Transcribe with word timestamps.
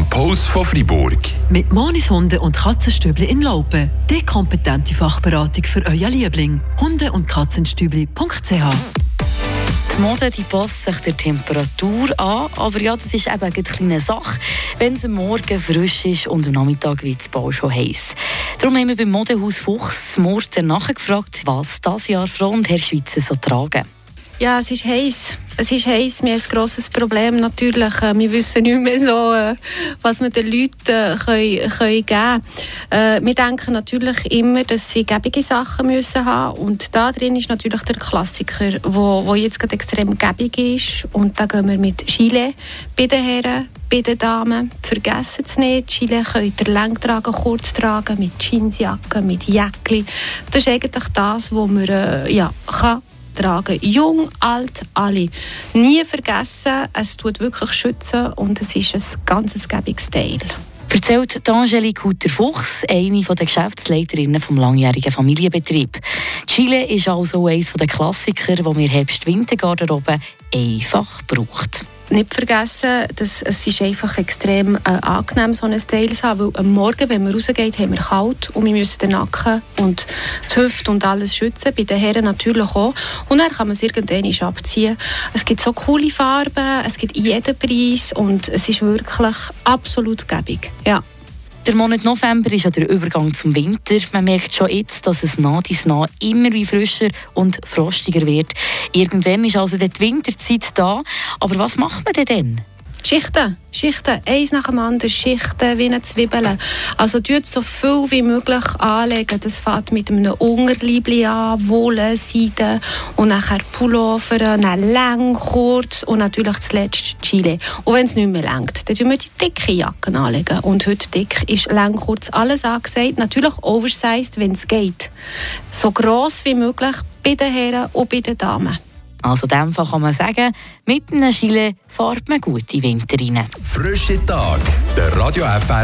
am 0.00 0.08
Post 0.08 0.48
von 0.48 0.64
Fribourg. 0.64 1.18
Mit 1.50 1.72
Monis 1.72 2.08
Hunde 2.08 2.40
und 2.40 2.56
Katzenstübli 2.56 3.26
in 3.26 3.42
Laupen. 3.42 3.90
Die 4.08 4.24
kompetente 4.24 4.94
Fachberatung 4.94 5.64
für 5.64 5.84
euer 5.84 6.08
Liebling. 6.08 6.60
Hunde- 6.80 7.12
und 7.12 7.28
Katzenstübli.ch 7.28 8.54
die 9.92 10.02
Mode 10.02 10.30
die 10.30 10.42
passt 10.44 10.84
sich 10.84 10.96
der 11.00 11.16
Temperatur 11.16 12.18
an, 12.18 12.48
aber 12.56 12.80
ja, 12.80 12.96
das 12.96 13.12
ist 13.12 13.26
eben 13.26 13.42
eine 13.42 13.52
kleine 13.52 14.00
Sache, 14.00 14.38
wenn 14.78 14.94
es 14.94 15.04
am 15.04 15.12
Morgen 15.12 15.60
frisch 15.60 16.06
ist 16.06 16.26
und 16.26 16.46
am 16.46 16.54
Nachmittag 16.54 17.02
wird 17.02 17.20
es 17.20 17.28
bald 17.28 17.56
schon 17.56 17.74
heiß. 17.74 18.14
Darum 18.58 18.76
haben 18.76 18.88
wir 18.88 18.96
beim 18.96 19.10
Modehaus 19.10 19.58
Fuchs 19.58 20.16
Morten 20.16 20.68
nachgefragt, 20.68 21.42
was 21.44 21.80
das 21.82 22.08
Jahr 22.08 22.28
Frau 22.28 22.50
und 22.50 22.70
Herr 22.70 22.78
Schweizer 22.78 23.20
so 23.20 23.34
tragen. 23.34 23.82
Ja, 24.40 24.58
es 24.58 24.70
ist 24.70 24.86
heiß. 24.86 25.36
Es 25.58 25.70
ist 25.70 25.86
heiß. 25.86 26.22
Wir 26.22 26.32
haben 26.32 26.40
ein 26.40 26.48
grosses 26.48 26.88
Problem 26.88 27.36
natürlich. 27.36 28.00
Äh, 28.00 28.18
wir 28.18 28.32
wissen 28.32 28.62
nicht 28.62 28.80
mehr 28.80 28.98
so, 28.98 29.34
äh, 29.34 29.54
was 30.00 30.18
wir 30.22 30.30
den 30.30 30.46
Leuten 30.46 30.70
äh, 30.86 31.16
können, 31.22 31.68
können 31.68 32.06
geben 32.06 32.42
können. 32.88 33.26
Wir 33.26 33.34
denken 33.34 33.74
natürlich 33.74 34.32
immer, 34.32 34.64
dass 34.64 34.92
sie 34.92 35.04
gebige 35.04 35.42
Sachen 35.42 35.88
müssen 35.88 36.24
haben 36.24 36.58
Und 36.58 36.96
da 36.96 37.12
drin 37.12 37.36
ist 37.36 37.50
natürlich 37.50 37.82
der 37.82 37.96
Klassiker, 37.96 38.78
wo, 38.82 39.26
wo 39.26 39.34
jetzt 39.34 39.60
gerade 39.60 39.74
extrem 39.74 40.16
gebig 40.16 40.56
ist. 40.56 41.06
Und 41.12 41.38
da 41.38 41.44
gehen 41.44 41.68
wir 41.68 41.76
mit 41.76 42.06
Chile 42.06 42.54
bei 42.96 43.08
den 43.08 43.22
Herren, 43.22 43.68
bei 43.90 44.00
den 44.00 44.16
Damen. 44.16 44.70
Vergessen 44.80 45.44
es 45.44 45.58
nicht. 45.58 45.88
Chile 45.88 46.22
könnt 46.22 46.58
ihr 46.62 46.72
lang 46.72 46.98
tragen, 46.98 47.30
kurz 47.30 47.74
tragen, 47.74 48.18
mit 48.18 48.42
Jeansjacken, 48.42 49.26
mit 49.26 49.44
Jäckli. 49.44 50.02
Das 50.50 50.62
ist 50.62 50.68
eigentlich 50.68 51.08
das, 51.12 51.54
was 51.54 51.68
man 51.68 51.84
ja, 52.30 52.50
kann 52.66 53.02
tragen. 53.34 53.78
Jung, 53.82 54.28
alt, 54.40 54.82
alle. 54.94 55.28
Nie 55.74 56.04
vergessen, 56.04 56.88
es 56.92 57.16
tut 57.16 57.40
wirklich 57.40 57.72
schützen 57.72 58.32
und 58.34 58.60
es 58.60 58.74
ist 58.76 58.94
ein 58.94 59.02
ganz 59.26 59.68
gäbiges 59.68 60.10
Teil. 60.10 60.38
Erzählt 60.92 61.48
Angelique 61.48 62.02
Hutter-Fuchs, 62.02 62.82
eine 62.88 63.22
der 63.22 63.46
Geschäftsleiterinnen 63.46 64.40
des 64.40 64.50
langjährigen 64.50 65.12
Familienbetrieb. 65.12 66.00
Chile 66.46 66.84
ist 66.84 67.06
also 67.06 67.46
eines 67.46 67.72
der 67.72 67.86
Klassiker, 67.86 68.56
die 68.56 68.64
wir 68.64 68.88
Herbst-Wintergarderobe 68.88 70.18
einfach 70.52 71.22
braucht 71.28 71.84
nicht 72.10 72.34
vergessen, 72.34 73.06
dass 73.16 73.42
es 73.42 73.66
ist 73.66 73.82
einfach 73.82 74.18
extrem 74.18 74.76
äh, 74.76 74.80
angenehm 75.02 75.54
so 75.54 75.66
ein 75.66 75.78
Teil 75.78 76.10
zu 76.10 76.22
haben, 76.22 76.40
weil 76.40 76.60
am 76.60 76.72
Morgen, 76.72 77.08
wenn 77.08 77.24
man 77.24 77.32
rausgeht, 77.32 77.78
haben 77.78 77.92
wir 77.92 77.98
kalt 77.98 78.50
und 78.50 78.64
wir 78.64 78.72
müssen 78.72 78.98
den 78.98 79.10
Nacken 79.10 79.62
und 79.78 80.06
die 80.50 80.60
Hüfte 80.60 80.90
und 80.90 81.04
alles 81.04 81.34
schützen, 81.34 81.72
bei 81.76 81.84
den 81.84 81.98
Herren 81.98 82.24
natürlich 82.24 82.68
auch. 82.74 82.94
Und 83.28 83.38
dann 83.38 83.50
kann 83.50 83.68
man 83.68 83.76
es 83.76 83.82
irgendwann 83.82 84.32
abziehen. 84.48 84.96
Es 85.34 85.44
gibt 85.44 85.60
so 85.60 85.72
coole 85.72 86.10
Farben, 86.10 86.84
es 86.84 86.96
gibt 86.96 87.16
jeden 87.16 87.56
Preis 87.56 88.12
und 88.12 88.48
es 88.48 88.68
ist 88.68 88.82
wirklich 88.82 89.36
absolut 89.64 90.26
gäbig. 90.28 90.70
Ja. 90.86 91.02
Der 91.66 91.76
Monat 91.76 92.04
November 92.04 92.50
ist 92.52 92.64
ja 92.64 92.70
der 92.70 92.88
Übergang 92.88 93.34
zum 93.34 93.54
Winter. 93.54 93.96
Man 94.14 94.24
merkt 94.24 94.54
schon 94.54 94.70
jetzt, 94.70 95.06
dass 95.06 95.22
es 95.22 95.36
nah 95.36 95.60
dies 95.60 95.84
nah 95.84 96.06
immer 96.18 96.50
wie 96.52 96.64
frischer 96.64 97.08
und 97.34 97.60
frostiger 97.66 98.26
wird. 98.26 98.54
Irgendwann 98.92 99.44
ist 99.44 99.56
also 99.56 99.76
die 99.76 99.90
Winterzeit 100.00 100.70
da. 100.74 101.02
Aber 101.38 101.58
was 101.58 101.76
macht 101.76 102.02
man 102.04 102.14
denn 102.14 102.24
dann? 102.24 102.60
Schichten, 103.06 103.56
Schichten, 103.72 104.20
eins 104.26 104.52
nach 104.52 104.64
dem 104.64 104.78
anderen, 104.78 105.10
Schichten 105.10 105.78
wie 105.78 105.86
eine 105.86 106.02
Zwiebeln. 106.02 106.58
Also 106.96 107.20
tut 107.20 107.46
so 107.46 107.62
viel 107.62 108.10
wie 108.10 108.22
möglich 108.22 108.64
anlegen. 108.78 109.40
Das 109.40 109.58
fängt 109.58 109.92
mit 109.92 110.10
einem 110.10 110.34
Unterliebli 110.34 111.24
an, 111.26 111.68
Wolle, 111.68 112.16
Seide 112.16 112.80
und 113.16 113.28
nachher 113.28 113.58
Pullover, 113.72 114.38
dann 114.38 114.92
lang, 114.92 115.34
kurz 115.34 116.02
und 116.02 116.18
natürlich 116.18 116.58
zuletzt 116.58 117.16
Chile. 117.22 117.58
Und 117.84 117.94
wenn 117.94 118.06
es 118.06 118.14
nicht 118.14 118.28
mehr 118.28 118.42
längt, 118.42 118.88
dann 118.88 118.96
tun 118.96 119.10
wir 119.10 119.18
die 119.18 119.28
dicke 119.40 119.72
Jacken 119.72 120.16
anlegen. 120.16 120.60
Und 120.60 120.86
heute 120.86 121.08
dick 121.10 121.48
ist 121.48 121.70
lang, 121.70 121.96
kurz 121.96 122.28
alles 122.30 122.64
angesagt. 122.64 123.18
Natürlich 123.18 123.54
oversized, 123.62 124.38
wenn 124.38 124.52
es 124.52 124.68
geht. 124.68 125.10
So 125.70 125.90
gross 125.90 126.44
wie 126.44 126.54
möglich 126.54 126.96
bei 127.22 127.34
den 127.34 127.52
Herren 127.52 127.88
und 127.92 128.08
bei 128.08 128.20
den 128.20 128.36
Damen. 128.36 128.78
Also 129.22 129.44
in 129.44 129.48
dem 129.48 129.72
Fall 129.72 129.86
kann 129.86 130.00
man 130.00 130.12
sagen, 130.12 130.52
mit 130.86 131.12
einem 131.12 131.30
Chile 131.30 131.74
fährt 131.88 132.28
man 132.28 132.40
gut 132.40 132.72
in 132.72 132.82
Winter 132.82 133.16
rein. 133.20 133.44
Frische 133.62 134.24
Tag, 134.26 134.60
der 134.96 135.16
Radio 135.16 135.44
FR 135.44 135.78